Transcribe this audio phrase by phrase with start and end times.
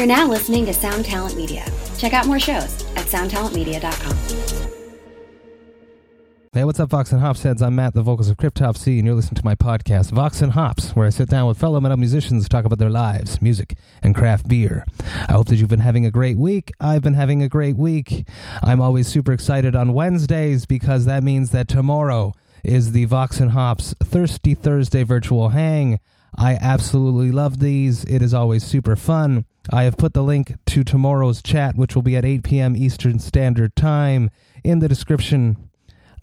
[0.00, 1.62] You're now listening to Sound Talent Media.
[1.98, 4.16] Check out more shows at soundtalentmedia.com.
[6.54, 7.60] Hey, what's up, Vox and Hops heads?
[7.60, 10.96] I'm Matt, the vocals of Cryptopsy, and you're listening to my podcast, Vox and Hops,
[10.96, 14.14] where I sit down with fellow metal musicians to talk about their lives, music, and
[14.14, 14.86] craft beer.
[15.28, 16.72] I hope that you've been having a great week.
[16.80, 18.26] I've been having a great week.
[18.62, 22.32] I'm always super excited on Wednesdays because that means that tomorrow
[22.64, 26.00] is the Vox and Hops Thirsty Thursday virtual hang.
[26.36, 28.04] I absolutely love these.
[28.04, 29.44] It is always super fun.
[29.70, 32.76] I have put the link to tomorrow's chat, which will be at 8 p.m.
[32.76, 34.30] Eastern Standard Time,
[34.64, 35.70] in the description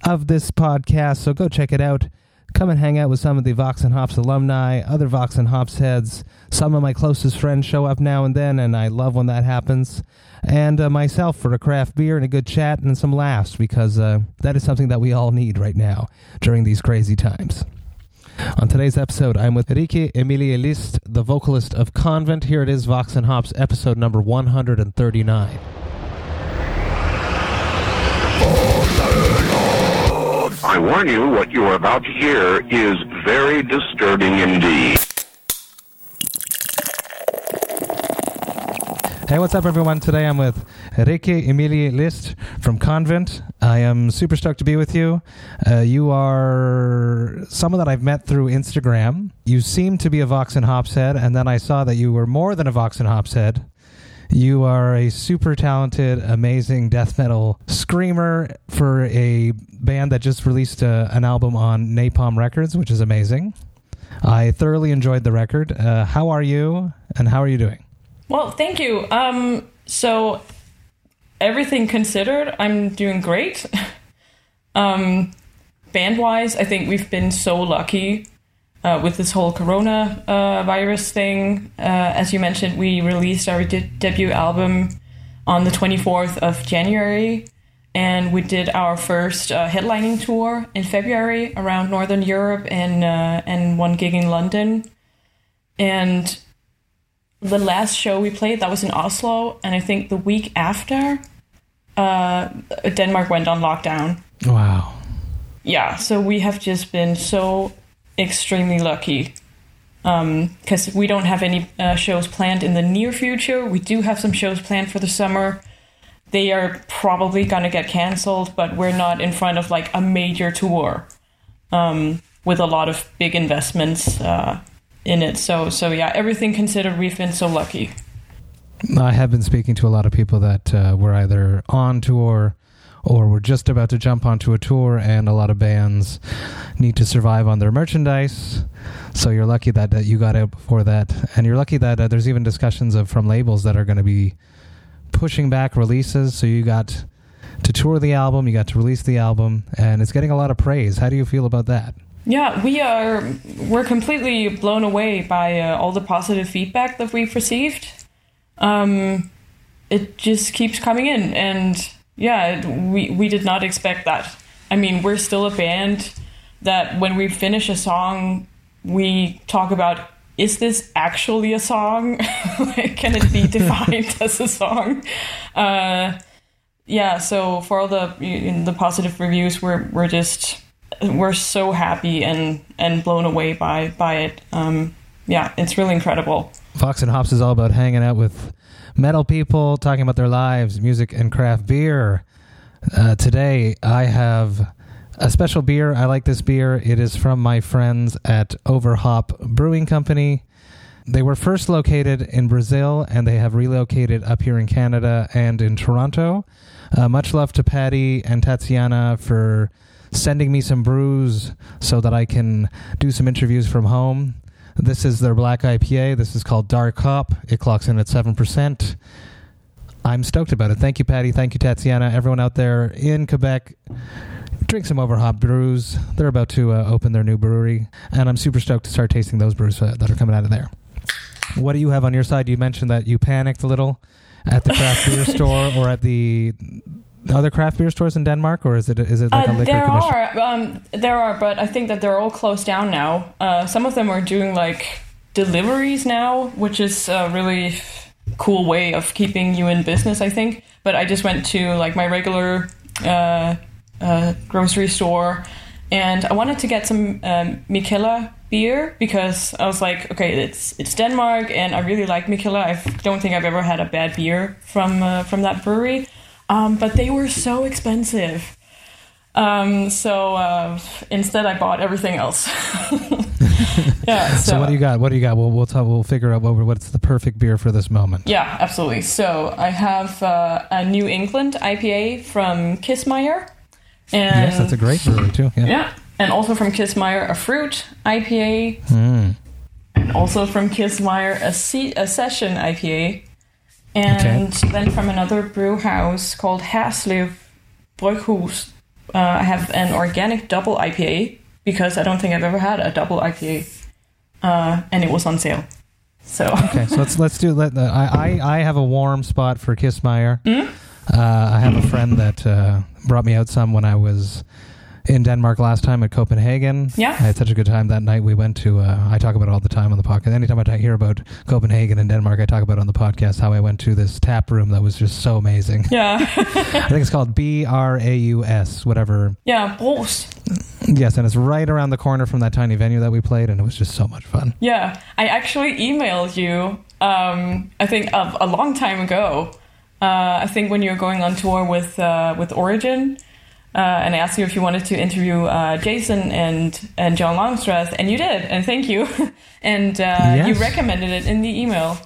[0.06, 1.18] of this podcast.
[1.18, 2.08] So go check it out.
[2.54, 5.50] Come and hang out with some of the Vox and Hops alumni, other Vox and
[5.50, 6.24] Hops heads.
[6.50, 9.44] Some of my closest friends show up now and then, and I love when that
[9.44, 10.02] happens.
[10.44, 14.00] And uh, myself for a craft beer and a good chat and some laughs, because
[14.00, 16.08] uh, that is something that we all need right now
[16.40, 17.66] during these crazy times.
[18.40, 22.44] On today's episode, I'm with Rikke Emilie List, the vocalist of Convent.
[22.44, 25.60] Here it is, Vox and Hops, episode number 139.
[30.64, 35.07] I warn you, what you are about to hear is very disturbing indeed.
[39.28, 40.00] Hey, what's up, everyone?
[40.00, 43.42] Today I'm with Rikke Emilie List from Convent.
[43.62, 45.22] I am super stoked to be with you.
[45.70, 49.32] Uh, you are someone that I've met through Instagram.
[49.44, 52.14] You seem to be a Vox and Hops head, and then I saw that you
[52.14, 53.66] were more than a Vox and Hops head.
[54.30, 60.82] You are a super talented, amazing death metal screamer for a band that just released
[60.84, 63.54] a, an album on Napalm Records, which is amazing.
[64.24, 65.74] I thoroughly enjoyed the record.
[65.74, 67.84] Uh, how are you, and how are you doing?
[68.30, 69.08] Well, thank you.
[69.10, 70.42] Um, so,
[71.40, 73.66] everything considered, I'm doing great.
[74.76, 75.32] um,
[75.94, 78.28] band wise, I think we've been so lucky
[78.84, 81.72] uh, with this whole corona uh, virus thing.
[81.80, 84.90] Uh, as you mentioned, we released our de- debut album
[85.46, 87.48] on the 24th of January,
[87.96, 93.42] and we did our first uh, headlining tour in February around Northern Europe and uh,
[93.46, 94.84] and one gig in London.
[95.80, 96.38] And
[97.42, 101.20] the last show we played that was in Oslo, and I think the week after,
[101.96, 102.50] uh,
[102.84, 104.22] Denmark went on lockdown.
[104.46, 104.94] Wow.
[105.64, 107.74] Yeah, so we have just been so
[108.18, 109.34] extremely lucky
[110.02, 113.66] because um, we don't have any uh, shows planned in the near future.
[113.66, 115.62] We do have some shows planned for the summer.
[116.32, 120.02] They are probably going to get canceled, but we're not in front of like a
[120.02, 121.06] major tour
[121.72, 124.62] um, with a lot of big investments uh,
[125.08, 125.38] in it.
[125.38, 127.92] So, so yeah, everything considered, we've been so lucky.
[129.00, 132.56] I have been speaking to a lot of people that uh, were either on tour
[133.04, 136.20] or we're just about to jump onto a tour and a lot of bands
[136.78, 138.66] need to survive on their merchandise.
[139.14, 141.16] So you're lucky that, that you got out before that.
[141.36, 144.04] And you're lucky that uh, there's even discussions of from labels that are going to
[144.04, 144.36] be
[145.14, 146.36] pushing back releases.
[146.36, 147.06] So you got
[147.64, 150.52] to tour the album you got to release the album and it's getting a lot
[150.52, 150.98] of praise.
[150.98, 151.96] How do you feel about that
[152.28, 153.24] yeah, we are
[153.70, 157.88] we're completely blown away by uh, all the positive feedback that we've received.
[158.58, 159.32] Um,
[159.90, 161.78] it just keeps coming in, and
[162.18, 164.36] yeah, we we did not expect that.
[164.70, 166.14] I mean, we're still a band
[166.62, 168.48] that when we finish a song,
[168.84, 172.18] we talk about is this actually a song?
[172.98, 175.02] Can it be defined as a song?
[175.56, 176.20] Uh,
[176.86, 177.20] yeah.
[177.20, 178.14] So for all the
[178.66, 180.62] the positive reviews, we're we're just
[181.02, 184.42] we're so happy and and blown away by by it.
[184.52, 184.96] Um,
[185.28, 186.52] yeah, it's really incredible.
[186.76, 188.54] Vox and Hops is all about hanging out with
[188.96, 192.24] metal people, talking about their lives, music, and craft beer.
[192.96, 194.74] Uh, today, I have
[195.18, 195.94] a special beer.
[195.94, 196.82] I like this beer.
[196.84, 200.44] It is from my friends at Overhop Brewing Company.
[201.08, 205.62] They were first located in Brazil and they have relocated up here in Canada and
[205.62, 206.46] in Toronto.
[206.96, 209.72] Uh, much love to Patty and Tatiana for
[210.12, 212.70] sending me some brews so that I can
[213.00, 214.36] do some interviews from home.
[214.76, 216.18] This is their black IPA.
[216.18, 217.34] This is called Dark Hop.
[217.48, 218.96] It clocks in at 7%.
[220.06, 220.76] I'm stoked about it.
[220.76, 221.32] Thank you, Patty.
[221.32, 222.12] Thank you, Tatiana.
[222.14, 223.76] Everyone out there in Quebec,
[224.66, 225.98] drink some Overhop brews.
[226.16, 229.40] They're about to uh, open their new brewery, and I'm super stoked to start tasting
[229.40, 230.70] those brews uh, that are coming out of there.
[231.56, 232.48] What do you have on your side?
[232.48, 234.00] You mentioned that you panicked a little
[234.46, 236.54] at the craft beer store or at the
[237.32, 239.72] other craft beer stores in Denmark, or is it is it like uh, a liquor
[239.72, 240.14] there commission?
[240.14, 243.34] are um, there are, but I think that they're all closed down now.
[243.40, 244.86] Uh, some of them are doing like
[245.34, 247.76] deliveries now, which is a really
[248.38, 250.22] cool way of keeping you in business.
[250.22, 250.64] I think.
[250.84, 252.70] But I just went to like my regular
[253.04, 253.56] uh,
[254.02, 255.44] uh grocery store,
[255.92, 260.78] and I wanted to get some um, Mikkeller beer because I was like, okay, it's
[260.80, 262.64] it's Denmark, and I really like Mikkeller.
[262.64, 266.08] I don't think I've ever had a bad beer from uh, from that brewery,
[266.50, 268.58] um, but they were so expensive.
[269.36, 270.80] Um, so uh,
[271.12, 272.48] instead, I bought everything else.
[274.08, 274.36] yeah.
[274.38, 275.00] So, So, what do you got?
[275.00, 275.38] What do you got?
[275.38, 278.28] We'll we'll talk, we'll figure out what what's the perfect beer for this moment.
[278.28, 279.02] Yeah, absolutely.
[279.02, 283.48] So I have uh, a New England IPA from Kissmeyer.
[284.12, 285.52] And yes, that's a great brewery too.
[285.56, 285.66] Yeah.
[285.68, 288.82] Yeah, and also from Kissmeyer, a fruit IPA.
[288.86, 289.36] Mm.
[289.96, 293.24] And also from Kissmeyer, a, se- a session IPA.
[293.98, 297.32] And then from another brew house called Haslev
[297.98, 298.72] Bryghus,
[299.14, 302.92] uh, I have an organic double IPA because I don't think I've ever had a
[302.92, 303.86] double IPA.
[304.44, 305.64] Uh, and it was on sale.
[306.22, 307.54] So, Okay, so let's let's do.
[307.54, 310.42] Let uh, I, I I have a warm spot for Kissmeyer.
[310.46, 314.44] Uh, I have a friend that uh, brought me out some when I was
[315.08, 316.92] in Denmark last time at Copenhagen.
[316.96, 317.12] Yeah.
[317.12, 318.24] I had such a good time that night.
[318.24, 318.80] We went to.
[318.80, 320.34] Uh, I talk about it all the time on the podcast.
[320.34, 323.54] Anytime I hear about Copenhagen and Denmark, I talk about it on the podcast how
[323.54, 325.86] I went to this tap room that was just so amazing.
[325.92, 326.18] yeah.
[326.38, 329.36] I think it's called B R A U S, whatever.
[329.46, 330.28] yeah, Bros.
[330.88, 333.60] Yes, and it's right around the corner from that tiny venue that we played, and
[333.60, 334.54] it was just so much fun.
[334.62, 336.80] Yeah, I actually emailed you.
[337.02, 339.52] Um, I think a, a long time ago.
[340.02, 343.18] Uh, I think when you were going on tour with uh, with Origin,
[343.78, 347.36] uh, and I asked you if you wanted to interview uh, Jason and and John
[347.36, 349.08] Longstreth, and you did, and thank you.
[349.62, 351.98] and uh, you recommended it in the email.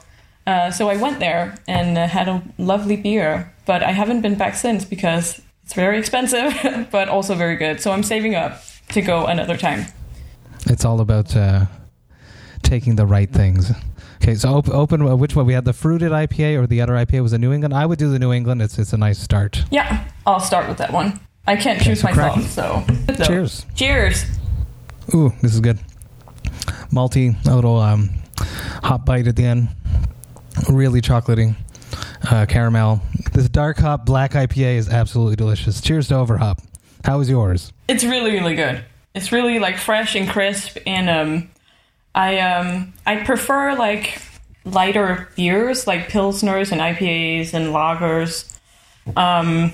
[0.45, 4.35] Uh, so I went there and uh, had a lovely beer, but I haven't been
[4.35, 7.79] back since because it's very expensive, but also very good.
[7.79, 9.85] So I'm saving up to go another time.
[10.65, 11.67] It's all about uh,
[12.63, 13.71] taking the right things.
[14.21, 15.01] Okay, so op- open.
[15.03, 15.45] Uh, which one?
[15.45, 17.73] We had the fruited IPA or the other IPA was a New England.
[17.73, 18.61] I would do the New England.
[18.61, 19.63] It's it's a nice start.
[19.71, 21.19] Yeah, I'll start with that one.
[21.51, 22.81] I can't choose myself, so,
[23.17, 23.65] so Cheers.
[23.75, 24.25] Cheers.
[25.13, 25.79] Ooh, this is good.
[26.93, 28.09] Malty, a little um,
[28.81, 29.67] hot bite at the end.
[30.69, 31.53] Really chocolatey.
[32.29, 33.01] Uh, caramel.
[33.33, 35.81] This dark hop black IPA is absolutely delicious.
[35.81, 36.61] Cheers to Overhop.
[37.03, 37.73] How was yours?
[37.89, 38.85] It's really really good.
[39.13, 41.49] It's really like fresh and crisp, and um,
[42.15, 44.21] I um I prefer like
[44.63, 48.57] lighter beers like pilsners and IPAs and lagers.
[49.17, 49.73] Um,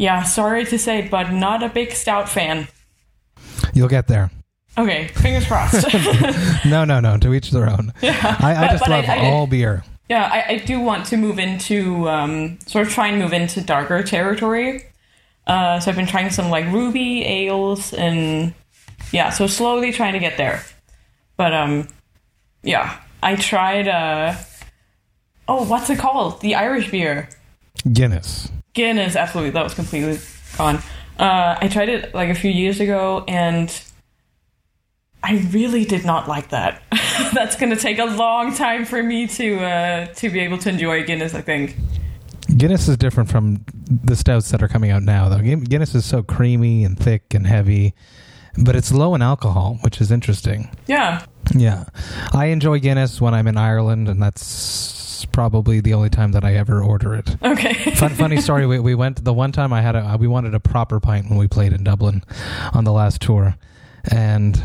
[0.00, 2.68] yeah, sorry to say, but not a big stout fan.
[3.74, 4.30] You'll get there.
[4.78, 5.86] Okay, fingers crossed.
[6.64, 7.18] No, no, no.
[7.18, 7.92] To each their own.
[8.02, 8.08] I,
[8.40, 9.84] I But- just but love I did- all beer.
[10.08, 13.60] Yeah, I, I do want to move into um, sort of try and move into
[13.60, 14.84] darker territory.
[15.46, 18.52] Uh, so I've been trying some like ruby ales and
[19.12, 20.64] yeah, so slowly trying to get there.
[21.36, 21.86] But um,
[22.64, 23.86] yeah, I tried.
[23.86, 24.34] Uh,
[25.46, 26.40] oh, what's it called?
[26.40, 27.28] The Irish beer.
[27.92, 28.50] Guinness.
[28.72, 29.50] Guinness, absolutely.
[29.50, 30.18] That was completely
[30.56, 30.76] gone.
[31.18, 33.82] Uh, I tried it like a few years ago, and
[35.22, 36.82] I really did not like that.
[37.34, 40.68] That's going to take a long time for me to uh, to be able to
[40.68, 41.34] enjoy Guinness.
[41.34, 41.76] I think.
[42.56, 45.40] Guinness is different from the stouts that are coming out now, though.
[45.40, 47.94] Guinness is so creamy and thick and heavy,
[48.62, 50.68] but it's low in alcohol, which is interesting.
[50.86, 51.24] Yeah.
[51.54, 51.84] Yeah.
[52.32, 56.54] I enjoy Guinness when I'm in Ireland, and that's probably the only time that I
[56.54, 57.36] ever order it.
[57.42, 57.74] Okay.
[57.94, 58.66] Fun, funny story.
[58.66, 61.38] We, we went the one time I had a we wanted a proper pint when
[61.38, 62.22] we played in Dublin
[62.72, 63.56] on the last tour,
[64.10, 64.62] and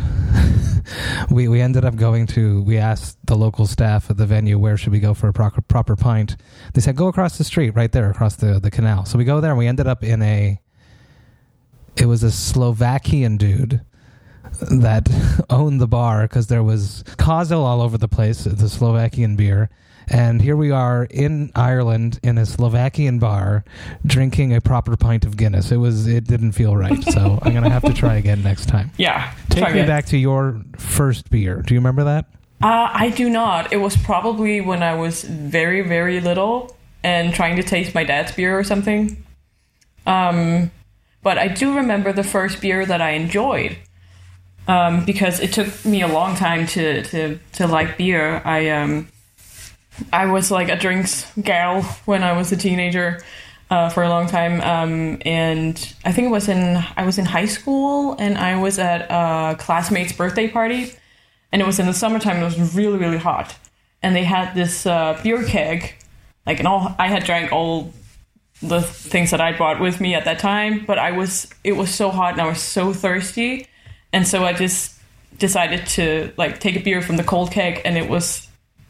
[1.30, 4.78] we we ended up going to we asked the local staff at the venue where
[4.78, 6.36] should we go for a proper proper pint.
[6.74, 9.06] They said go across the street right there across the the canal.
[9.06, 10.60] So we go there and we ended up in a.
[11.98, 13.80] It was a Slovakian dude
[14.72, 15.10] that
[15.50, 19.70] owned the bar because there was Kozel all over the place, the Slovakian beer.
[20.08, 23.64] And here we are in Ireland in a Slovakian bar
[24.06, 25.72] drinking a proper pint of Guinness.
[25.72, 27.04] It was it didn't feel right.
[27.04, 28.92] So I'm gonna have to try again next time.
[28.98, 29.34] Yeah.
[29.50, 29.88] Take me it.
[29.88, 31.62] back to your first beer.
[31.62, 32.26] Do you remember that?
[32.62, 33.74] Uh, I do not.
[33.74, 38.32] It was probably when I was very, very little and trying to taste my dad's
[38.32, 39.24] beer or something.
[40.08, 40.72] Um,
[41.22, 43.78] but I do remember the first beer that I enjoyed
[44.68, 48.42] um, because it took me a long time to, to, to like beer.
[48.46, 49.10] I um,
[50.12, 53.22] I was like a drinks gal when I was a teenager
[53.70, 57.26] uh, for a long time, um, and I think it was in I was in
[57.26, 60.92] high school and I was at a classmate's birthday party
[61.52, 62.42] and it was in the summertime.
[62.42, 63.56] It was really really hot,
[64.04, 65.96] and they had this uh, beer keg,
[66.46, 66.96] like and all.
[67.00, 67.94] I had drank all
[68.62, 71.94] the things that I brought with me at that time, but I was it was
[71.94, 73.68] so hot and I was so thirsty,
[74.14, 75.00] and so I just
[75.38, 78.45] decided to like take a beer from the cold keg, and it was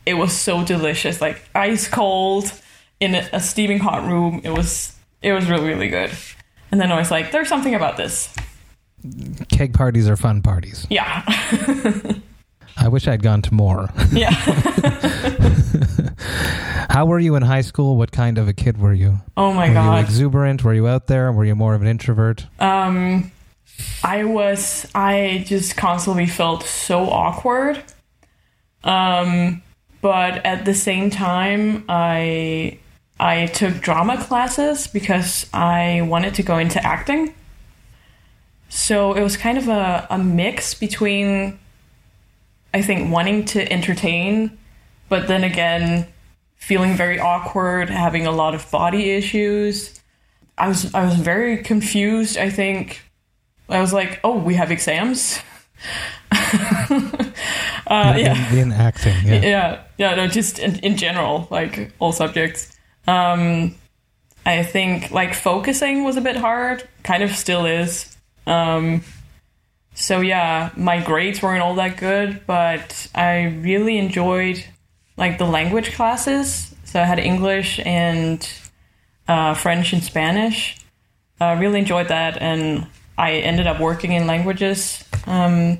[0.05, 2.51] it was so delicious, like ice cold
[2.99, 4.41] in a, a steaming hot room.
[4.43, 6.11] It was it was really really good,
[6.71, 8.33] and then I was like, there's something about this.
[9.49, 10.85] keg parties are fun parties.
[10.89, 11.23] Yeah.
[12.77, 13.89] I wish I'd gone to more.
[14.11, 14.31] yeah.
[16.89, 17.97] How were you in high school?
[17.97, 19.19] What kind of a kid were you?
[19.37, 20.03] Oh my were you god.
[20.03, 20.63] exuberant?
[20.63, 21.31] Were you out there?
[21.31, 22.45] Were you more of an introvert?
[22.59, 23.31] Um,
[24.03, 24.87] I was.
[24.93, 27.81] I just constantly felt so awkward.
[28.83, 29.61] Um,
[30.05, 32.77] but at the same time, I
[33.19, 37.33] I took drama classes because I wanted to go into acting.
[38.69, 41.57] So it was kind of a, a mix between,
[42.71, 44.55] I think, wanting to entertain,
[45.09, 46.05] but then again,
[46.55, 49.99] feeling very awkward, having a lot of body issues.
[50.55, 52.37] I was I was very confused.
[52.37, 53.01] I think
[53.69, 55.39] I was like, "Oh, we have exams."
[56.31, 59.41] uh, in, yeah, in, in acting, yeah.
[59.41, 60.15] yeah, yeah.
[60.15, 62.75] No, just in, in general, like all subjects.
[63.07, 63.75] Um,
[64.45, 66.87] I think like focusing was a bit hard.
[67.03, 68.15] Kind of still is.
[68.47, 69.03] Um,
[69.95, 74.63] so yeah, my grades weren't all that good, but I really enjoyed
[75.17, 76.75] like the language classes.
[76.83, 78.47] So I had English and
[79.27, 80.77] uh, French and Spanish.
[81.39, 85.03] I really enjoyed that, and I ended up working in languages.
[85.25, 85.79] Um,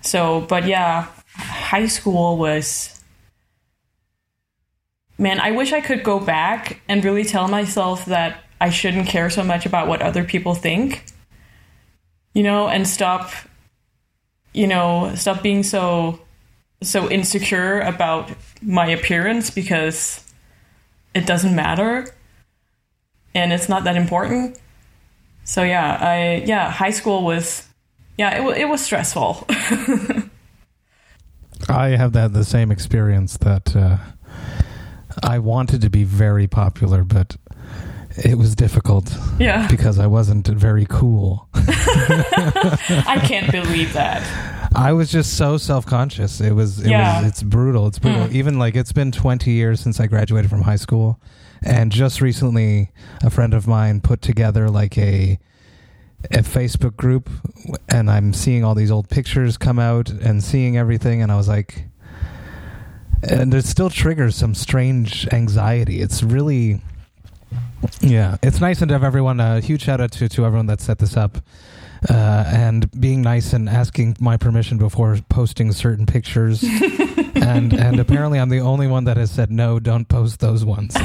[0.00, 2.90] so, but yeah, high school was.
[5.16, 9.30] Man, I wish I could go back and really tell myself that I shouldn't care
[9.30, 11.04] so much about what other people think.
[12.32, 13.30] You know, and stop.
[14.52, 16.20] You know, stop being so
[16.82, 18.30] so insecure about
[18.62, 20.20] my appearance because
[21.14, 22.14] it doesn't matter
[23.34, 24.58] and it's not that important.
[25.44, 27.66] So yeah, I yeah, high school was
[28.16, 29.46] yeah, it, it was stressful.
[31.68, 33.98] I have that the same experience that uh,
[35.22, 37.36] I wanted to be very popular, but
[38.16, 39.66] it was difficult yeah.
[39.68, 41.48] because I wasn't very cool.
[41.54, 44.22] I can't believe that.
[44.76, 46.40] I was just so self conscious.
[46.40, 47.20] It was, it Yeah.
[47.20, 47.86] was, it's brutal.
[47.86, 48.26] It's brutal.
[48.28, 48.32] Mm.
[48.32, 51.20] Even like it's been 20 years since I graduated from high school.
[51.64, 52.90] And just recently,
[53.22, 55.38] a friend of mine put together like a,
[56.30, 57.30] a Facebook group,
[57.88, 61.22] and I'm seeing all these old pictures come out and seeing everything.
[61.22, 61.86] And I was like,
[63.22, 66.02] and it still triggers some strange anxiety.
[66.02, 66.82] It's really,
[68.02, 69.40] yeah, it's nice and to have everyone.
[69.40, 71.38] A huge shout out to, to everyone that set this up
[72.10, 76.62] uh, and being nice and asking my permission before posting certain pictures.
[77.36, 79.78] and and apparently, I'm the only one that has said no.
[79.78, 80.96] Don't post those ones.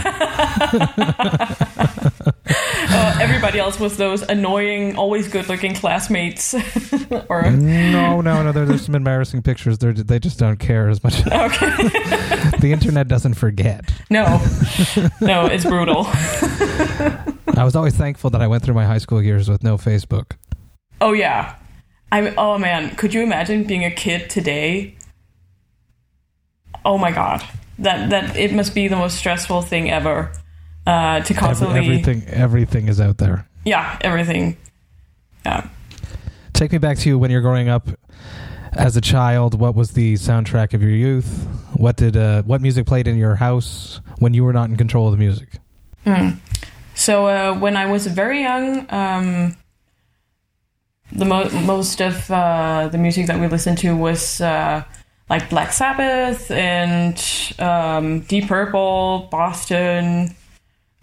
[2.92, 6.54] Uh, everybody else was those annoying, always good-looking classmates.
[7.30, 8.52] or no, no, no.
[8.52, 9.78] There, there's some embarrassing pictures.
[9.78, 11.20] They're, they just don't care as much.
[11.28, 11.70] okay,
[12.60, 13.90] the internet doesn't forget.
[14.10, 14.26] no,
[15.22, 16.08] no, it's brutal.
[17.56, 20.32] I was always thankful that I went through my high school years with no Facebook.
[21.00, 21.56] Oh yeah,
[22.12, 22.34] I'm.
[22.38, 24.96] Oh man, could you imagine being a kid today?
[26.86, 27.44] Oh my god,
[27.80, 30.32] that that it must be the most stressful thing ever.
[30.88, 33.48] Uh, to Every, constantly, everything, everything is out there.
[33.66, 34.58] yeah, everything.
[35.46, 35.68] Yeah.
[36.54, 37.90] Take me back to you when you're growing up
[38.74, 39.60] as a child.
[39.60, 41.48] What was the soundtrack of your youth?
[41.74, 45.06] What did uh, what music played in your house when you were not in control
[45.08, 45.50] of the music?
[46.06, 46.30] Hmm.
[46.96, 49.56] So uh, when I was very young, um,
[51.12, 54.84] the mo- most of uh, the music that we listened to was uh,
[55.30, 57.24] like Black Sabbath and
[57.60, 60.36] um, Deep Purple, Boston,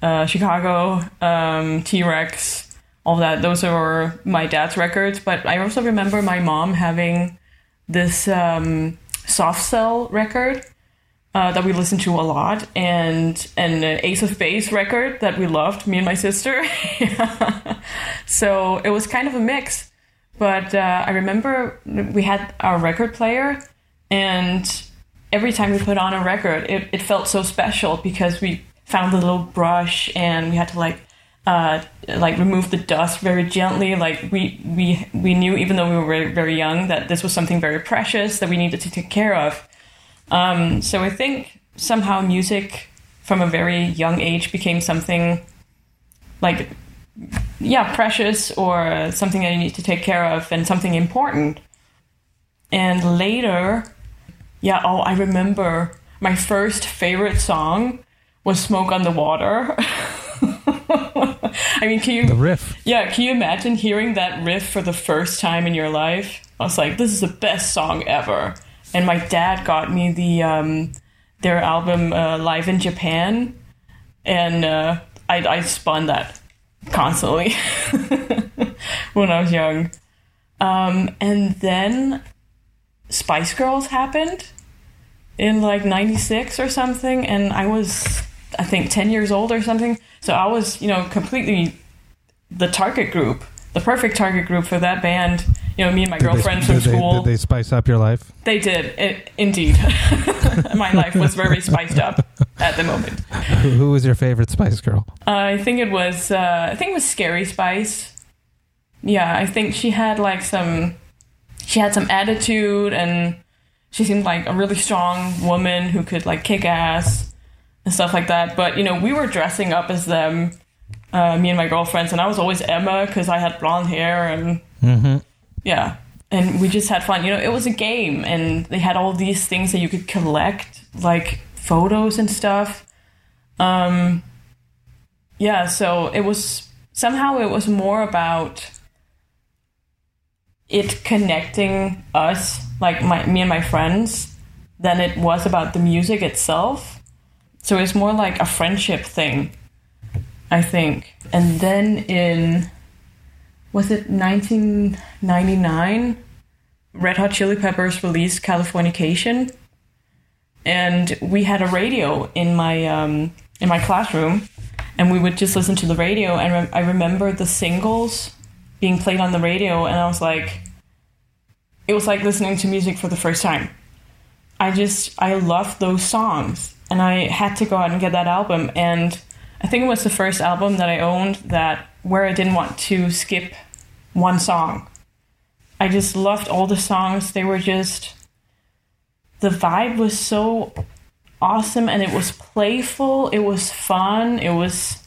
[0.03, 3.43] uh, Chicago, um, T Rex, all that.
[3.43, 5.21] Those were my dad's records.
[5.21, 7.39] But I also remember my mom having
[7.89, 10.65] this um, soft cell record
[11.35, 15.47] uh, that we listened to a lot, and an Ace of Base record that we
[15.47, 16.65] loved, me and my sister.
[18.27, 19.93] so it was kind of a mix.
[20.39, 23.61] But uh, I remember we had our record player,
[24.11, 24.83] and
[25.33, 29.13] every time we put on a record, it, it felt so special because we found
[29.13, 31.01] the little brush and we had to like
[31.47, 33.95] uh, like remove the dust very gently.
[33.95, 37.33] Like we we we knew even though we were very, very young that this was
[37.33, 39.69] something very precious that we needed to take care of.
[40.31, 42.89] Um, so I think somehow music
[43.23, 45.41] from a very young age became something
[46.43, 46.69] like
[47.61, 51.61] yeah precious or something that you need to take care of and something important.
[52.73, 53.85] And later,
[54.67, 58.01] yeah, oh, I remember my first favorite song
[58.43, 59.77] was "Smoke on the Water."
[61.79, 62.77] I mean, can you The riff.
[62.85, 66.43] yeah, can you imagine hearing that riff for the first time in your life?
[66.59, 68.55] I was like, this is the best song ever.
[68.93, 70.93] And my dad got me the um,
[71.43, 73.57] their album uh, Live in Japan,
[74.25, 76.41] and uh, I, I spun that
[76.91, 77.55] constantly
[79.13, 79.93] when I was young.
[80.59, 82.25] Um, and then
[83.11, 84.51] Spice Girls happened
[85.39, 87.27] in like 96 or something.
[87.27, 88.23] And I was,
[88.59, 89.99] I think, 10 years old or something.
[90.21, 91.75] So I was, you know, completely
[92.51, 95.45] the target group, the perfect target group for that band.
[95.77, 97.23] You know, me and my Did they- girlfriend from did they- school.
[97.23, 98.33] did they spice up your life?
[98.45, 99.77] They did, it, indeed.
[100.75, 102.25] My life was very spiced up
[102.59, 103.21] at the moment.
[103.61, 105.05] Who, who was your favorite Spice Girl?
[105.27, 108.15] Uh, I think it was, uh, I think it was Scary Spice.
[109.03, 110.95] Yeah, I think she had like some,
[111.67, 113.37] she had some attitude, and
[113.97, 117.33] she seemed like a really strong woman who could like kick ass
[117.87, 118.55] and stuff like that.
[118.55, 120.51] But you know, we were dressing up as them,
[121.15, 124.29] uh, me and my girlfriends, and I was always Emma because I had blonde hair
[124.29, 125.17] and Mm-hmm.
[125.65, 125.97] yeah
[126.31, 129.15] and we just had fun you know it was a game and they had all
[129.15, 132.85] these things that you could collect like photos and stuff
[133.59, 134.23] um
[135.39, 138.71] yeah so it was somehow it was more about
[140.69, 144.35] it connecting us like my me and my friends
[144.79, 147.01] than it was about the music itself.
[147.63, 149.51] So it's more like a friendship thing
[150.51, 151.15] i think.
[151.33, 152.71] And then in
[153.73, 156.17] was it 1999
[156.95, 159.55] red hot chili peppers released californication.
[160.65, 164.49] And we had a radio in my um, in my classroom
[164.99, 166.37] and we would just listen to the radio.
[166.37, 168.33] And re- i remember the singles
[168.81, 170.61] being played on the radio and i was like
[171.89, 173.71] it was like listening to music for the first time.
[174.59, 178.27] I just i loved those songs and i had to go out and get that
[178.27, 179.21] album and
[179.61, 182.79] i think it was the first album that i owned that where i didn't want
[182.79, 183.53] to skip
[184.17, 184.89] one song.
[185.79, 187.33] I just loved all the songs.
[187.33, 188.15] They were just
[189.41, 190.73] the vibe was so
[191.43, 195.07] awesome and it was playful it was fun it was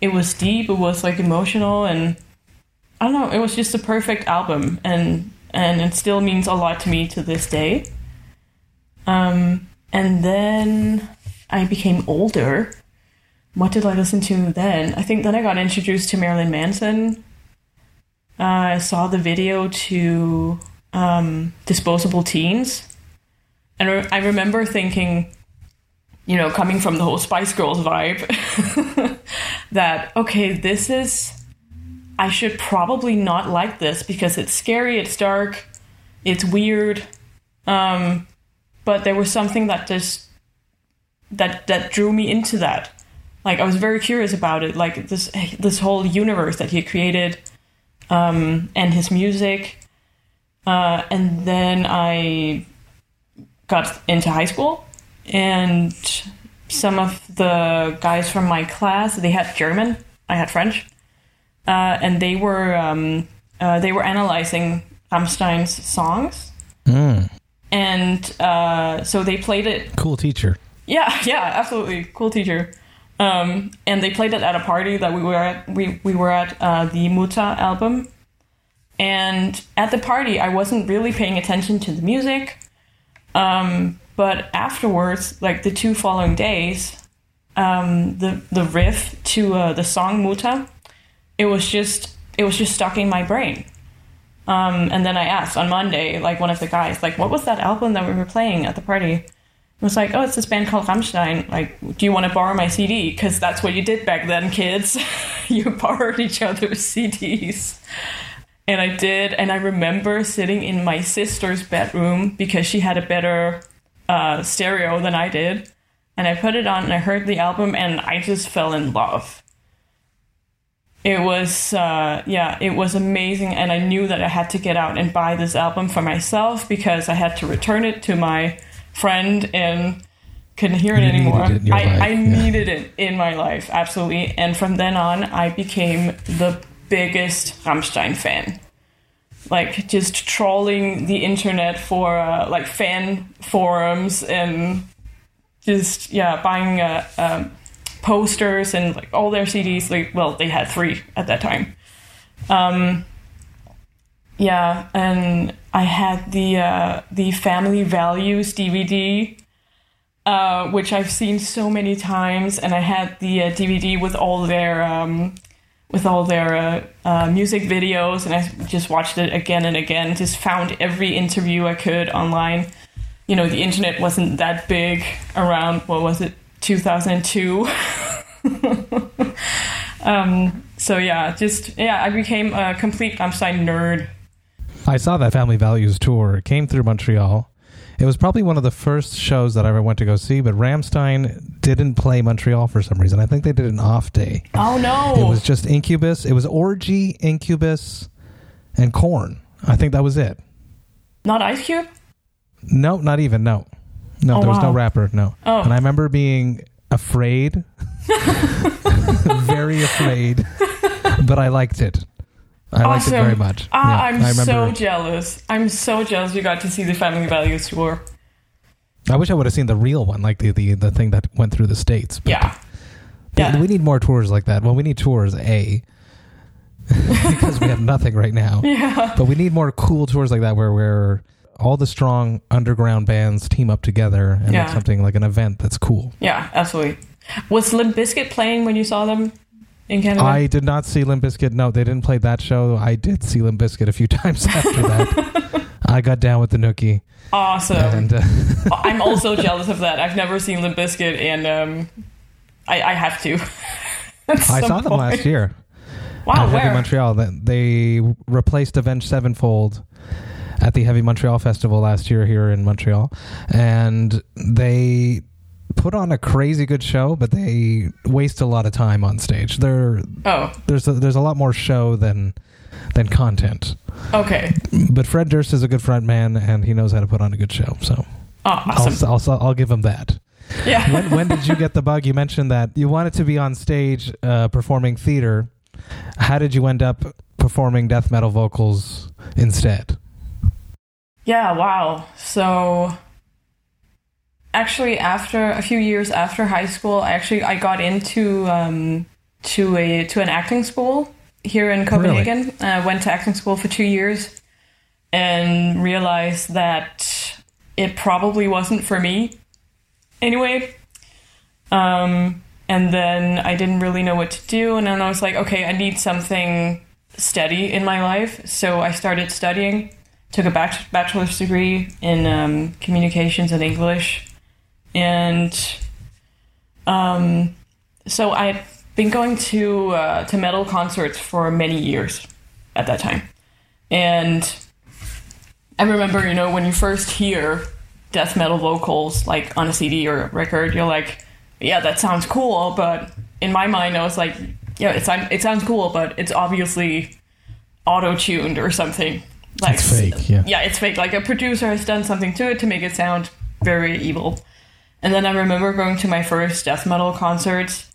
[0.00, 2.16] it was deep it was like emotional and
[3.00, 6.54] i don't know it was just a perfect album and and it still means a
[6.54, 7.84] lot to me to this day.
[9.06, 11.08] Um and then
[11.48, 12.72] i became older.
[13.54, 14.94] What did i listen to then?
[14.94, 17.24] I think then i got introduced to marilyn manson.
[18.38, 20.58] Uh, i saw the video to
[20.92, 22.86] um, disposable teens.
[23.78, 25.34] And re- I remember thinking,
[26.26, 28.26] you know, coming from the whole Spice Girls vibe,
[29.72, 31.39] that, okay, this is,
[32.20, 35.64] I should probably not like this because it's scary, it's dark,
[36.22, 37.02] it's weird.
[37.66, 38.28] Um,
[38.84, 40.26] but there was something that just,
[41.30, 42.90] that, that drew me into that.
[43.42, 47.38] Like, I was very curious about it, like this, this whole universe that he created,
[48.10, 49.78] um, and his music.
[50.66, 52.66] Uh, and then I
[53.66, 54.84] got into high school
[55.32, 55.94] and
[56.68, 59.96] some of the guys from my class they had german
[60.28, 60.86] i had french
[61.66, 63.28] uh, and they were um,
[63.60, 66.52] uh, they were analyzing rammstein's songs.
[66.86, 67.30] Mm.
[67.70, 69.94] and uh, so they played it.
[69.96, 70.56] Cool teacher.
[70.86, 72.04] yeah yeah absolutely.
[72.14, 72.72] Cool teacher.
[73.18, 76.30] Um, and they played it at a party that we were at we, we were
[76.30, 78.08] at uh, the Mutter album.
[78.98, 82.58] And at the party i wasn't really paying attention to the music.
[83.34, 86.96] Um, but afterwards, like the two following days,
[87.56, 90.66] um, the the riff to uh, the song Mutter,
[91.40, 93.64] it was just it was just stuck in my brain.
[94.46, 97.44] Um, and then I asked on Monday, like one of the guys, like, what was
[97.44, 99.14] that album that we were playing at the party?
[99.14, 99.26] It
[99.80, 101.48] was like, oh, it's this band called Rammstein.
[101.48, 103.10] Like, do you want to borrow my CD?
[103.10, 104.98] Because that's what you did back then, kids.
[105.48, 107.78] you borrowed each other's CDs.
[108.68, 113.06] And I did, and I remember sitting in my sister's bedroom because she had a
[113.06, 113.62] better
[114.08, 115.72] uh, stereo than I did.
[116.16, 118.92] And I put it on and I heard the album and I just fell in
[118.92, 119.42] love.
[121.02, 123.54] It was, uh, yeah, it was amazing.
[123.54, 126.68] And I knew that I had to get out and buy this album for myself
[126.68, 128.58] because I had to return it to my
[128.92, 130.02] friend and
[130.56, 131.44] couldn't hear it You anymore.
[131.50, 132.42] it I, life, I yeah.
[132.42, 134.34] needed it in my life, absolutely.
[134.36, 138.60] And from then on, I became the biggest Rammstein fan
[139.48, 144.86] like just trawling the internet for uh, like fan forums and
[145.62, 147.52] just yeah buying a, um,
[148.02, 149.90] posters and like all their CDs.
[149.90, 151.76] Like well, they had three at that time.
[152.48, 153.04] Um,
[154.38, 159.36] yeah, and I had the uh, the Family Values DVD.
[160.26, 164.46] Uh, which I've seen so many times, and I had the uh, DVD with all
[164.46, 165.34] their um,
[165.90, 170.14] with all their uh, uh, music videos, and I just watched it again and again.
[170.14, 172.66] Just found every interview I could online.
[173.26, 175.04] You know, the internet wasn't that big
[175.36, 175.80] around.
[175.82, 177.66] What was it, two thousand and two?
[180.04, 184.08] um, so yeah, just yeah, I became a complete Rammstein nerd.
[184.86, 186.36] I saw that Family Values tour.
[186.36, 187.50] It came through Montreal.
[187.98, 190.40] It was probably one of the first shows that I ever went to go see,
[190.40, 193.20] but Rammstein didn't play Montreal for some reason.
[193.20, 194.42] I think they did an off day.
[194.54, 195.22] Oh no!
[195.22, 196.24] It was just Incubus.
[196.24, 198.08] It was Orgy, Incubus,
[198.74, 199.38] and Korn.
[199.66, 200.38] I think that was it.
[201.26, 201.86] not Ice Cube.
[202.62, 203.44] No, not even.
[203.44, 203.66] No,
[204.22, 205.08] no, Oh, there was no rapper.
[205.12, 205.62] No, Oh.
[205.62, 207.64] and I remember being afraid,
[209.46, 210.46] very afraid,
[211.26, 212.04] but I liked it.
[212.72, 213.24] I liked it awesome.
[213.24, 213.68] very much.
[213.72, 215.42] Ah, Yeah, I'm so jealous.
[215.48, 218.00] I'm so jealous you got to see the Family Values tour.
[219.10, 221.26] I wish I would have seen the real one, like the the, the thing that
[221.34, 222.20] went through the states.
[222.20, 222.54] But Yeah.
[223.34, 223.60] but Yeah.
[223.60, 224.62] we need more tours like that.
[224.62, 225.82] Well, we need tours, a
[226.88, 228.60] because we have nothing right now.
[228.64, 229.14] Yeah.
[229.16, 231.22] But we need more cool tours like that where where
[231.60, 234.64] all the strong underground bands team up together and Yeah.
[234.64, 236.12] make something like an event that's cool.
[236.20, 236.98] Yeah, absolutely.
[237.48, 239.32] Was Limp Bizkit playing when you saw them
[239.88, 240.24] in Canada?
[240.24, 241.52] I did not see Limp Bizkit.
[241.52, 242.76] No, they didn't play that show.
[242.76, 245.66] I did see Limp Bizkit a few times after that.
[245.86, 247.00] I got down with the nookie,
[247.32, 247.76] awesome.
[247.76, 248.20] and uh,
[248.72, 249.98] I'm also jealous of that.
[249.98, 251.88] I've never seen Limp Bizkit, and um,
[252.68, 253.38] I, I have to.
[254.28, 255.52] I saw them last year
[256.26, 256.72] Wow, where?
[256.72, 257.14] Montreal.
[257.14, 259.82] They replaced Avenged Sevenfold
[260.60, 263.12] at the Heavy Montreal Festival last year here in Montreal,
[263.52, 265.22] and they
[265.76, 269.58] put on a crazy good show, but they waste a lot of time on stage.
[269.58, 272.34] There, Oh, there's a, there's a lot more show than
[272.94, 273.76] than content.
[274.14, 274.52] okay.
[274.90, 277.32] But Fred Durst is a good front man, and he knows how to put on
[277.32, 277.76] a good show.
[277.80, 278.04] So
[278.44, 279.08] Oh, awesome.
[279.08, 280.18] I'll, I'll I'll give him that.
[280.66, 280.92] yeah.
[280.94, 282.06] When when did you get the bug?
[282.06, 285.48] You mentioned that you wanted to be on stage uh, performing theater.
[286.18, 287.04] How did you end up
[287.38, 289.96] performing death metal vocals instead?
[291.24, 292.06] Yeah, wow.
[292.16, 292.92] So
[294.52, 299.06] actually after a few years after high school, I actually I got into um
[299.42, 301.12] to a to an acting school
[301.44, 302.52] here in Copenhagen.
[302.60, 304.40] I went to acting school for 2 years
[305.12, 307.06] and realized that
[307.76, 309.38] it probably wasn't for me
[310.20, 310.74] anyway.
[311.70, 315.34] Um and then I didn't really know what to do and then I was like,
[315.34, 316.84] okay, I need something
[317.16, 318.46] steady in my life.
[318.46, 319.90] So I started studying
[320.32, 324.26] took a bachelor's degree in um, communications and English,
[324.94, 325.52] and
[326.86, 327.54] um,
[328.06, 328.62] so I'd
[328.96, 332.26] been going to uh, to metal concerts for many years
[332.76, 333.22] at that time,
[333.90, 334.42] and
[335.78, 337.62] I remember, you know, when you first hear
[338.12, 341.24] death metal vocals like on a CD or a record, you're like,
[341.58, 344.36] yeah, that sounds cool, but in my mind, I was like,
[344.78, 347.18] yeah, it it sounds cool, but it's obviously
[347.86, 349.22] auto tuned or something.
[349.60, 350.44] Like It's fake, yeah.
[350.46, 350.96] yeah, it's fake.
[350.96, 353.30] Like a producer has done something to it to make it sound
[353.62, 354.40] very evil.
[355.02, 357.86] And then I remember going to my first death metal concert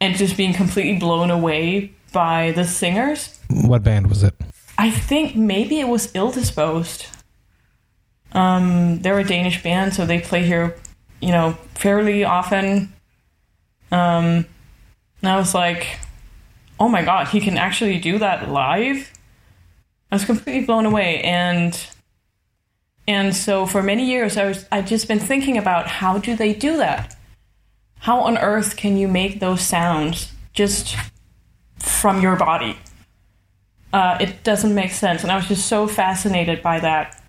[0.00, 3.38] and just being completely blown away by the singers.
[3.48, 4.34] What band was it?
[4.78, 7.06] I think maybe it was Ill Disposed.
[8.32, 10.76] Um, they're a Danish band, so they play here,
[11.20, 12.92] you know, fairly often.
[13.90, 14.46] Um,
[15.20, 15.98] and I was like,
[16.80, 19.11] oh my god, he can actually do that live.
[20.12, 21.76] I was completely blown away, and
[23.08, 26.54] and so for many years, I was I'd just been thinking about how do they
[26.54, 27.16] do that?
[27.98, 30.94] How on earth can you make those sounds just
[31.80, 32.78] from your body?
[33.92, 35.22] uh, it doesn't make sense.
[35.22, 37.22] And I was just so fascinated by that.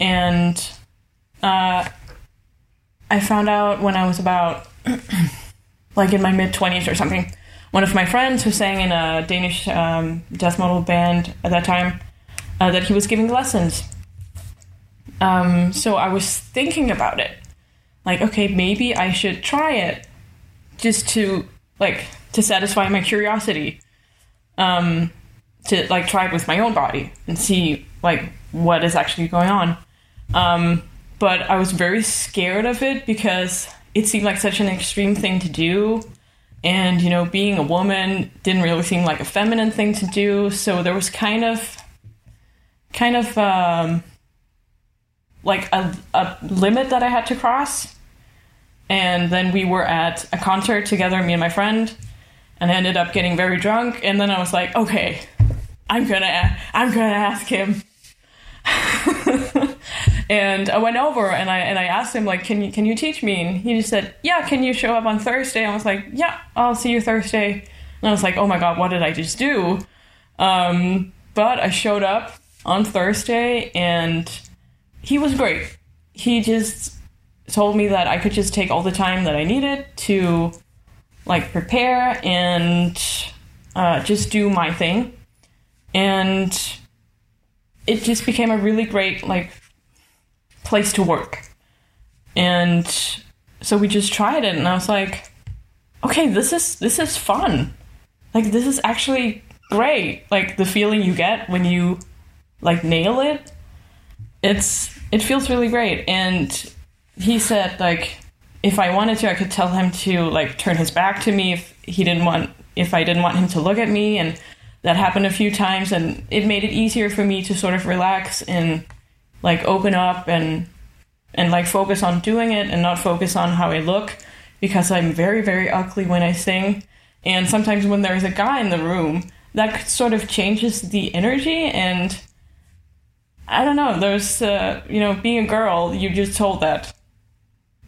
[0.00, 0.56] And
[1.42, 1.88] uh,
[3.10, 4.66] I found out when I was about
[5.96, 7.32] like in my mid 20s or something,
[7.70, 11.64] one of my friends who sang in a Danish um, death metal band at that
[11.64, 12.00] time,
[12.60, 13.82] uh, that he was giving lessons.
[15.20, 17.32] Um, so I was thinking about it.
[18.04, 20.06] Like, okay, maybe I should try it
[20.76, 21.46] just to
[21.78, 23.80] like to satisfy my curiosity.
[24.56, 25.12] Um,
[25.68, 29.48] to like try it with my own body and see like what is actually going
[29.48, 29.76] on.
[30.34, 30.82] Um,
[31.18, 35.38] but I was very scared of it because it seemed like such an extreme thing
[35.40, 36.02] to do.
[36.64, 40.50] And, you know, being a woman didn't really seem like a feminine thing to do.
[40.50, 41.76] So there was kind of,
[42.92, 44.02] kind of, um,
[45.42, 47.94] like a, a limit that I had to cross.
[48.88, 51.94] And then we were at a concert together, me and my friend,
[52.58, 54.00] and I ended up getting very drunk.
[54.02, 55.20] And then I was like, okay,
[55.90, 57.82] I'm gonna I'm gonna ask him.
[60.30, 62.94] and I went over and I and I asked him like, can you can you
[62.94, 63.42] teach me?
[63.42, 64.46] And he just said, yeah.
[64.48, 65.64] Can you show up on Thursday?
[65.64, 67.64] I was like, yeah, I'll see you Thursday.
[68.00, 69.80] And I was like, oh my god, what did I just do?
[70.38, 72.32] Um, but I showed up
[72.64, 74.30] on Thursday and
[75.00, 75.78] he was great.
[76.12, 76.94] He just
[77.48, 80.52] told me that I could just take all the time that I needed to
[81.24, 83.00] like prepare and
[83.74, 85.16] uh, just do my thing
[85.94, 86.78] and
[87.86, 89.50] it just became a really great like
[90.64, 91.44] place to work.
[92.36, 92.86] And
[93.60, 95.30] so we just tried it and I was like,
[96.04, 97.74] okay, this is this is fun.
[98.34, 100.24] Like this is actually great.
[100.30, 101.98] Like the feeling you get when you
[102.60, 103.52] like nail it.
[104.42, 106.08] It's it feels really great.
[106.08, 106.72] And
[107.16, 108.18] he said like
[108.62, 111.52] if I wanted to I could tell him to like turn his back to me
[111.52, 114.40] if he didn't want if I didn't want him to look at me and
[114.82, 117.86] that happened a few times and it made it easier for me to sort of
[117.86, 118.84] relax and
[119.42, 120.66] like open up and
[121.34, 124.16] and like focus on doing it and not focus on how I look
[124.60, 126.84] because I'm very very ugly when I sing
[127.24, 131.64] and sometimes when there's a guy in the room that sort of changes the energy
[131.64, 132.20] and
[133.48, 136.94] I don't know there's uh, you know being a girl you're just told that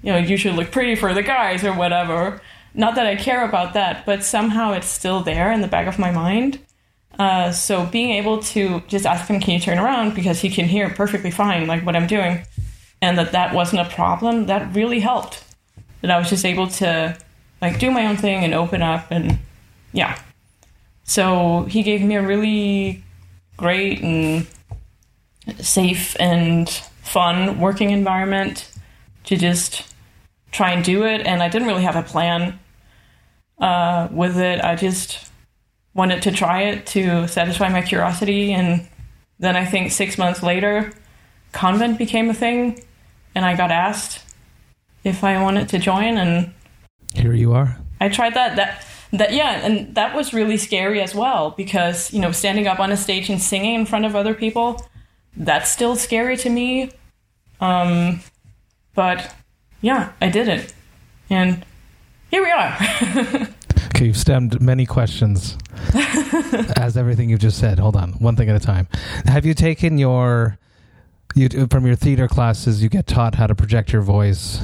[0.03, 2.41] you know you should look pretty for the guys or whatever
[2.73, 5.99] not that I care about that but somehow it's still there in the back of
[5.99, 6.61] my mind
[7.21, 10.15] uh, so being able to just ask him, can you turn around?
[10.15, 12.47] Because he can hear perfectly fine, like what I'm doing.
[13.03, 15.45] And that that wasn't a problem, that really helped.
[16.01, 17.19] That I was just able to
[17.61, 19.39] like do my own thing and open up and
[19.93, 20.19] yeah.
[21.05, 23.05] So he gave me a really
[23.59, 24.47] great and
[25.59, 26.69] safe and
[27.03, 28.71] fun working environment
[29.25, 29.95] to just
[30.53, 31.27] try and do it.
[31.27, 32.59] And I didn't really have a plan
[33.59, 34.63] uh, with it.
[34.63, 35.31] I just
[35.95, 38.53] wanted to try it to satisfy my curiosity.
[38.53, 38.89] And
[39.39, 40.93] then I think six months later,
[41.53, 42.85] convent became a thing,
[43.35, 44.25] and I got asked
[45.05, 46.53] if I wanted to join, and
[47.15, 47.79] Here you are.
[48.01, 48.57] I tried that.
[48.57, 52.81] That that yeah, and that was really scary as well because you know standing up
[52.81, 54.87] on a stage and singing in front of other people,
[55.41, 56.93] that's still scary to me.
[57.61, 58.21] Um,
[58.95, 59.35] but
[59.81, 60.73] yeah, I did it,
[61.29, 61.65] and
[62.31, 63.49] here we are.
[64.01, 65.59] Okay, you've stemmed many questions
[66.77, 67.79] as everything you've just said.
[67.79, 68.89] Hold on, one thing at a time.
[69.27, 70.59] Have you taken your
[71.35, 72.83] you from your theater classes?
[72.83, 74.59] You get taught how to project your voice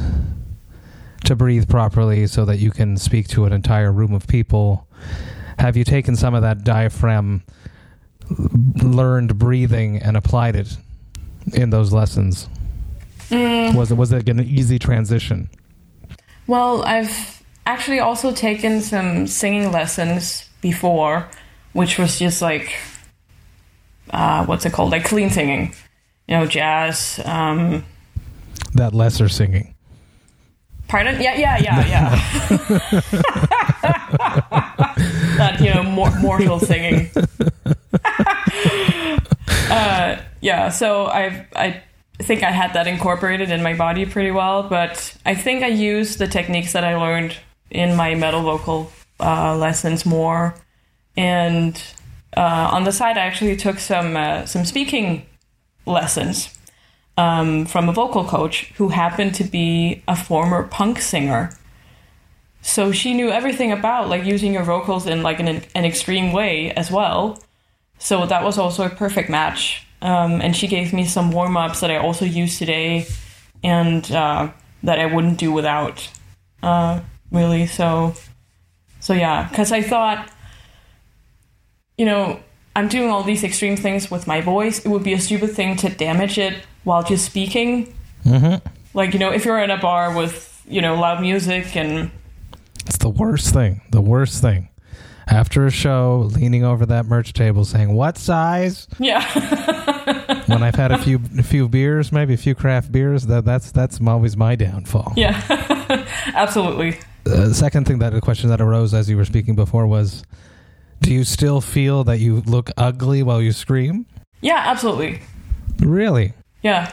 [1.25, 4.89] to breathe properly, so that you can speak to an entire room of people.
[5.59, 7.43] Have you taken some of that diaphragm
[8.83, 10.77] learned breathing and applied it
[11.53, 12.49] in those lessons?
[13.31, 15.49] Was it was it an easy transition?
[16.47, 21.29] Well, I've actually also taken some singing lessons before,
[21.73, 22.73] which was just like,
[24.11, 24.93] uh, what's it called?
[24.93, 25.75] Like clean singing,
[26.29, 27.21] you know, jazz.
[27.25, 27.85] Um,
[28.75, 29.75] That lesser singing.
[30.87, 31.21] pardon?
[31.21, 32.11] Yeah, yeah, yeah, yeah.
[35.37, 37.11] that you know, mor- mortal singing.
[40.47, 41.83] yeah, so I I
[42.23, 46.21] think I had that incorporated in my body pretty well, but I think I used
[46.21, 47.37] the techniques that I learned
[47.69, 50.55] in my metal vocal uh, lessons more.
[51.17, 51.83] And
[52.37, 55.27] uh, on the side, I actually took some uh, some speaking
[55.85, 56.57] lessons
[57.19, 61.51] um, from a vocal coach who happened to be a former punk singer.
[62.63, 66.71] So she knew everything about like using your vocals in like an, an extreme way
[66.71, 67.43] as well.
[67.99, 69.86] So that was also a perfect match.
[70.07, 73.09] Um, and she gave me some warm ups that I also use today,
[73.65, 74.51] and uh,
[74.85, 76.09] that I wouldn't do without.
[76.63, 77.01] Uh,
[77.33, 78.15] really, so
[79.01, 80.31] so yeah, because I thought,
[81.99, 82.39] you know,
[82.77, 84.79] I'm doing all these extreme things with my voice.
[84.79, 87.93] It would be a stupid thing to damage it while just speaking.
[88.25, 88.65] Mm-hmm.
[88.95, 92.13] Like you know, if you're in a bar with you know loud music and
[92.87, 93.81] It's the worst thing.
[93.91, 94.69] The worst thing.
[95.29, 98.87] After a show, leaning over that merch table saying, What size?
[98.99, 99.23] yeah.
[100.47, 103.73] When I've had a few a few beers, maybe a few craft beers, that that's
[103.73, 105.13] that's always my downfall.
[105.17, 105.43] Yeah,
[106.35, 107.01] absolutely.
[107.25, 110.23] The second thing that the question that arose as you were speaking before was
[111.01, 114.07] do you still feel that you look ugly while you scream?
[114.41, 115.21] Yeah, absolutely.
[115.81, 116.33] Really?
[116.63, 116.93] Yeah.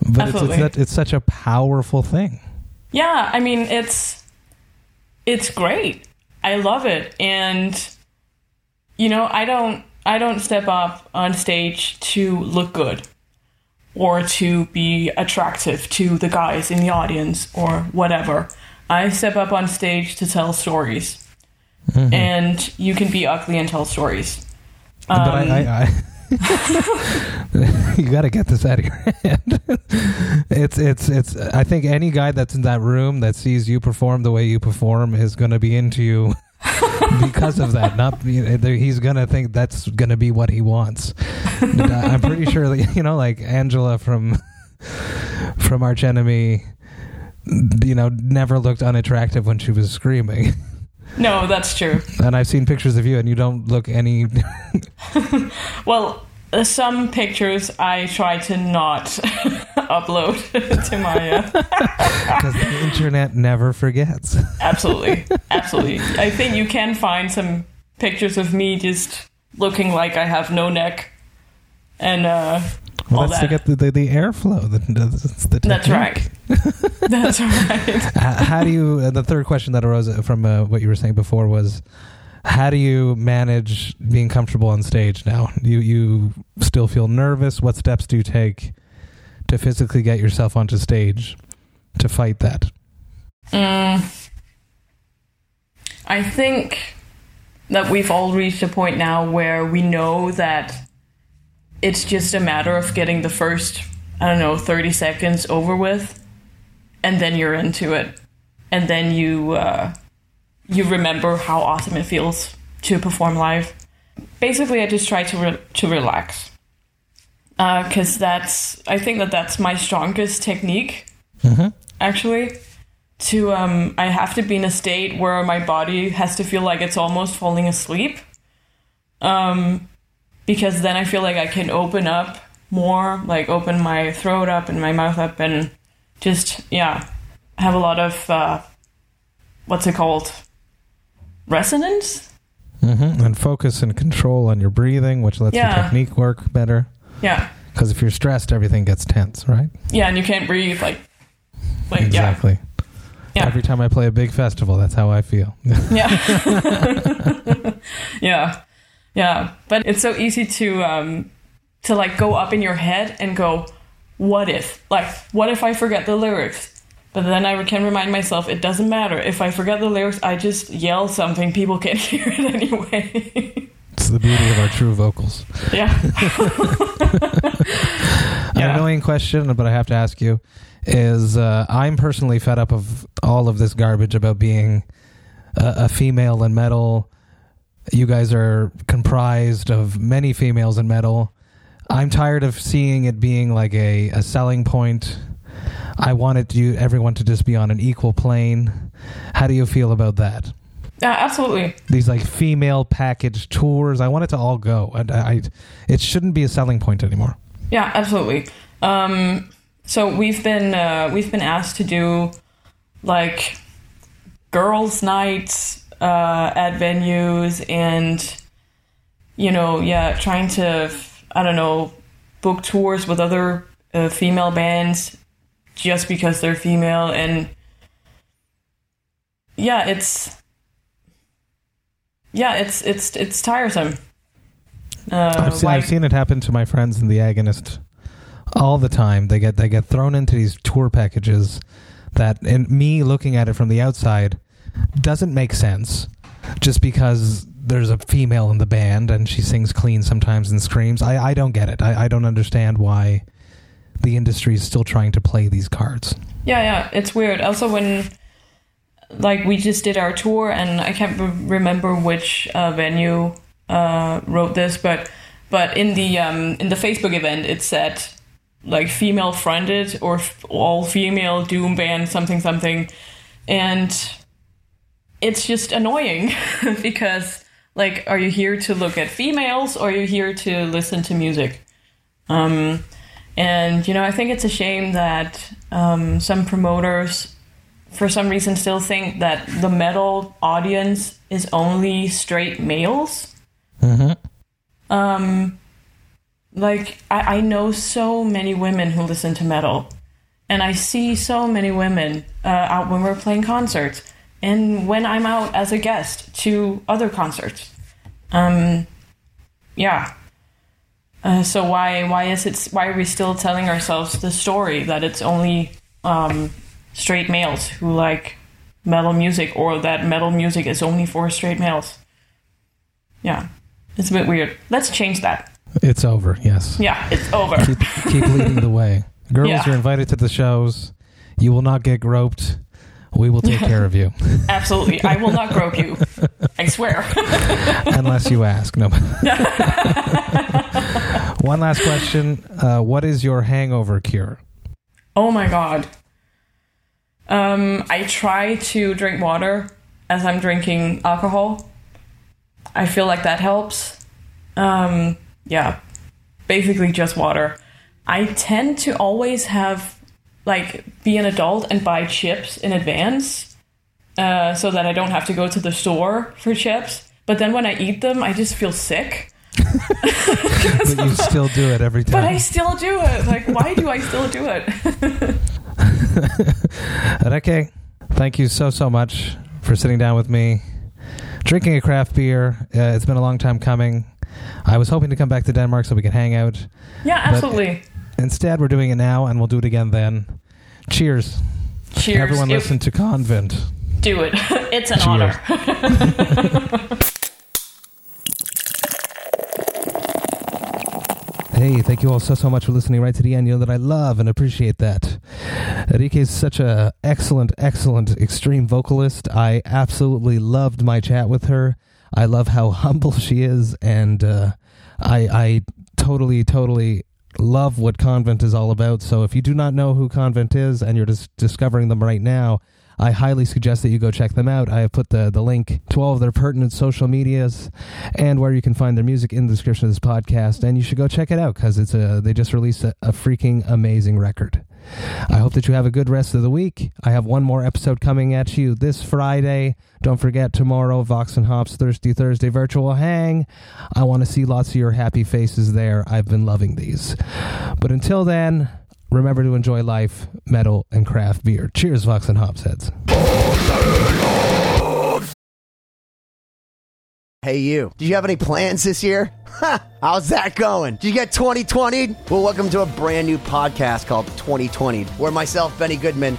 [0.00, 0.56] But it's, Absolutely.
[0.56, 2.40] it's, that, it's such a powerful thing.
[2.92, 4.22] Yeah, I mean it's
[5.26, 6.06] it's great.
[6.44, 7.88] I love it and
[8.96, 13.06] you know, I don't I don't step up on stage to look good
[13.94, 18.48] or to be attractive to the guys in the audience or whatever.
[18.88, 21.18] I step up on stage to tell stories.
[22.12, 24.46] And you can be ugly and tell stories.
[25.08, 26.02] but Um, I, I, I
[27.96, 29.42] you got to get this out of your head.
[30.50, 31.36] it's it's it's.
[31.36, 34.58] I think any guy that's in that room that sees you perform the way you
[34.58, 36.32] perform is going to be into you
[37.22, 37.96] because of that.
[37.96, 41.12] Not he's to think that's to be what he wants.
[41.60, 44.36] I- uh, I'm pretty sure that you know, like Angela from
[45.58, 46.64] from Arch Enemy.
[47.84, 50.54] You know, never looked unattractive when she was screaming.
[51.18, 52.00] No, that's true.
[52.24, 54.26] And I've seen pictures of you, and you don't look any.
[55.84, 59.04] Well, uh, some pictures I try to not
[59.76, 60.36] upload
[60.90, 61.30] to my.
[61.30, 61.42] Uh,
[62.36, 64.36] Because the internet never forgets.
[64.60, 65.98] absolutely, absolutely.
[66.18, 67.64] I think you can find some
[67.98, 71.10] pictures of me just looking like I have no neck,
[71.98, 72.60] and uh,
[73.12, 74.70] Well, that's to get the, the, the airflow.
[74.70, 76.30] The, the, That's right.
[77.08, 78.00] That's right.
[78.16, 79.00] How do you?
[79.02, 81.82] Uh, the third question that arose from uh, what you were saying before was,
[82.44, 85.48] how do you manage being comfortable on stage now?
[85.62, 87.60] You you still feel nervous?
[87.60, 88.72] What steps do you take
[89.48, 91.36] to physically get yourself onto stage
[91.98, 92.70] to fight that?
[93.52, 94.30] Mm,
[96.06, 96.78] I think
[97.70, 100.88] that we've all reached a point now where we know that
[101.82, 103.82] it's just a matter of getting the first,
[104.20, 106.24] I don't know, 30 seconds over with,
[107.02, 108.18] and then you're into it.
[108.70, 109.92] And then you, uh,
[110.68, 113.74] you remember how awesome it feels to perform live.
[114.40, 116.50] Basically, I just try to, re- to relax.
[117.50, 121.06] Because that's, I think that that's my strongest technique,
[122.00, 122.58] actually
[123.22, 126.62] to um I have to be in a state where my body has to feel
[126.62, 128.18] like it's almost falling asleep.
[129.20, 129.88] Um
[130.46, 132.38] because then I feel like I can open up
[132.70, 135.70] more, like open my throat up and my mouth up and
[136.20, 137.06] just yeah,
[137.58, 138.62] have a lot of uh
[139.66, 140.32] what's it called?
[141.48, 142.28] Resonance?
[142.80, 145.74] hmm And focus and control on your breathing, which lets Yeah.
[145.74, 146.86] your technique work better.
[147.20, 147.48] Yeah.
[147.72, 149.70] Because if you're stressed, everything gets tense, right?
[149.90, 150.98] Yeah, and you can't breathe like
[151.90, 152.58] like exactly.
[153.34, 153.46] yeah.
[153.46, 155.56] Every time I play a big festival, that's how I feel.
[155.62, 155.72] Yeah.
[158.20, 158.60] yeah.
[159.14, 159.54] Yeah.
[159.68, 161.30] But it's so easy to um
[161.82, 163.66] to like go up in your head and go,
[164.18, 164.84] what if?
[164.90, 166.68] Like, what if I forget the lyrics?
[167.12, 169.18] But then I can remind myself it doesn't matter.
[169.18, 173.68] If I forget the lyrics, I just yell something, people can hear it anyway.
[173.92, 175.44] it's the beauty of our true vocals.
[175.72, 175.92] yeah.
[178.54, 178.74] An Yeah.
[178.74, 180.40] annoying question, but I have to ask you
[180.86, 184.82] is uh, I'm personally fed up of all of this garbage about being
[185.56, 187.08] a, a female in metal.
[187.90, 191.32] You guys are comprised of many females in metal.
[191.90, 195.18] I'm tired of seeing it being like a, a selling point.
[195.98, 198.92] I wanted you everyone to just be on an equal plane.
[199.34, 200.52] How do you feel about that?
[201.00, 201.74] Yeah, absolutely.
[201.88, 204.00] These like female package tours.
[204.00, 204.92] I want it to all go.
[204.94, 205.42] And I, I
[205.88, 207.36] it shouldn't be a selling point anymore.
[207.72, 208.46] Yeah, absolutely.
[208.82, 209.50] Um,
[209.84, 212.30] so we've been uh, we've been asked to do
[213.02, 213.56] like
[214.52, 218.42] girls' nights uh, at venues, and
[219.36, 220.90] you know, yeah, trying to
[221.30, 221.92] I don't know
[222.40, 225.16] book tours with other uh, female bands
[225.76, 227.48] just because they're female, and
[229.56, 230.42] yeah, it's
[232.32, 233.94] yeah, it's it's it's tiresome.
[235.10, 237.78] Uh, I've, seen, I've seen it happen to my friends in the Agonist
[238.56, 239.28] all the time.
[239.28, 241.60] They get they get thrown into these tour packages
[242.14, 244.38] that, and me looking at it from the outside,
[245.00, 246.08] doesn't make sense.
[246.60, 251.00] Just because there's a female in the band and she sings clean sometimes and screams,
[251.02, 251.80] I, I don't get it.
[251.80, 253.24] I, I don't understand why
[254.00, 256.14] the industry is still trying to play these cards.
[256.44, 257.40] Yeah, yeah, it's weird.
[257.40, 258.10] Also, when
[259.18, 263.34] like we just did our tour, and I can't re- remember which uh, venue
[263.68, 265.10] uh, wrote this, but
[265.50, 268.02] but in the um, in the Facebook event, it said
[268.64, 272.90] like female fronted or f- all female doom band something something,
[273.46, 274.10] and
[275.22, 276.32] it's just annoying
[276.82, 281.02] because like, are you here to look at females or are you here to listen
[281.04, 281.62] to music?
[282.28, 282.84] Um,
[283.36, 287.34] and you know, I think it's a shame that um, some promoters,
[287.90, 293.34] for some reason, still think that the metal audience is only straight males.
[294.90, 295.58] Um,
[296.54, 299.88] like I, I know so many women who listen to metal,
[300.50, 304.02] and I see so many women uh, out when we're playing concerts,
[304.42, 307.70] and when I'm out as a guest to other concerts.
[308.32, 308.86] Um,
[309.76, 310.14] yeah.
[311.24, 315.04] Uh, so why why is it why are we still telling ourselves the story that
[315.04, 315.70] it's only
[316.02, 316.50] um,
[316.94, 318.36] straight males who like
[318.84, 321.96] metal music or that metal music is only for straight males?
[323.22, 323.46] Yeah,
[323.96, 324.56] it's a bit weird.
[324.70, 325.48] Let's change that.
[325.82, 326.36] It's over.
[326.42, 326.78] Yes.
[326.80, 327.56] Yeah, it's over.
[327.64, 327.78] keep,
[328.10, 329.04] keep leading the way.
[329.32, 329.62] Girls, Yeah.
[329.64, 330.92] you're invited to the shows.
[331.38, 332.58] You will not get groped.
[333.14, 334.12] We will take care of you,
[334.48, 335.96] Absolutely, I will not grope you.
[336.58, 337.04] I swear.
[337.86, 338.76] unless you ask.
[338.76, 338.88] No.
[341.40, 344.38] One last question: uh, What is your hangover cure?
[345.14, 345.86] Oh my god.
[347.28, 349.68] Um, I try to drink water
[350.08, 351.68] as I'm drinking alcohol.
[352.74, 353.98] I feel like that helps.
[354.56, 355.80] Um, yeah.
[356.46, 357.56] basically just water.
[358.06, 359.98] I tend to always have
[360.44, 363.56] like be an adult and buy chips in advance
[364.18, 367.10] uh, so that I don't have to go to the store for chips.
[367.26, 369.32] But then when I eat them, I just feel sick.
[370.02, 372.12] but you still do it every time.
[372.12, 373.26] But I still do it.
[373.26, 374.68] Like, why do I still do it?
[377.26, 377.70] okay.
[378.12, 380.62] Thank you so, so much for sitting down with me,
[381.44, 382.68] drinking a craft beer.
[382.74, 384.04] Uh, it's been a long time coming.
[384.64, 386.66] I was hoping to come back to Denmark so we could hang out.
[387.04, 387.82] Yeah, absolutely.
[388.22, 390.40] Instead, we're doing it now, and we'll do it again then.
[390.90, 391.38] Cheers.
[391.96, 392.18] Cheers.
[392.20, 393.54] Everyone If- listen to Convent.
[394.00, 394.32] Do it.
[394.72, 395.36] it's an Cheers.
[395.48, 396.98] honor.
[401.54, 403.46] Hey, thank you all so so much for listening right to the end.
[403.46, 405.18] You know that I love and appreciate that.
[405.90, 409.28] Rikke is such a excellent, excellent extreme vocalist.
[409.30, 411.76] I absolutely loved my chat with her.
[412.12, 414.52] I love how humble she is, and uh,
[414.98, 415.62] I I
[415.96, 417.04] totally totally
[417.38, 419.02] love what Convent is all about.
[419.02, 422.20] So if you do not know who Convent is and you're just discovering them right
[422.20, 422.60] now,
[422.98, 424.68] I highly suggest that you go check them out.
[424.68, 427.70] I have put the, the link to all of their pertinent social medias
[428.14, 430.62] and where you can find their music in the description of this podcast.
[430.62, 433.12] And you should go check it out because it's a they just released a, a
[433.12, 434.64] freaking amazing record.
[435.30, 436.90] I hope that you have a good rest of the week.
[437.02, 439.76] I have one more episode coming at you this Friday.
[440.02, 443.46] Don't forget tomorrow, Vox and Hops Thirsty Thursday virtual hang.
[443.94, 446.04] I want to see lots of your happy faces there.
[446.06, 447.14] I've been loving these.
[447.80, 448.68] But until then,
[449.12, 451.70] remember to enjoy life, metal, and craft beer.
[451.74, 452.92] Cheers, Vox and Hopsheads.
[457.44, 457.90] Hey, you.
[457.96, 459.32] Do you have any plans this year?
[459.52, 459.84] Ha!
[460.00, 460.94] How's that going?
[460.96, 462.16] Did you get 2020?
[462.30, 466.38] Well, welcome to a brand new podcast called 2020, where myself, Benny Goodman,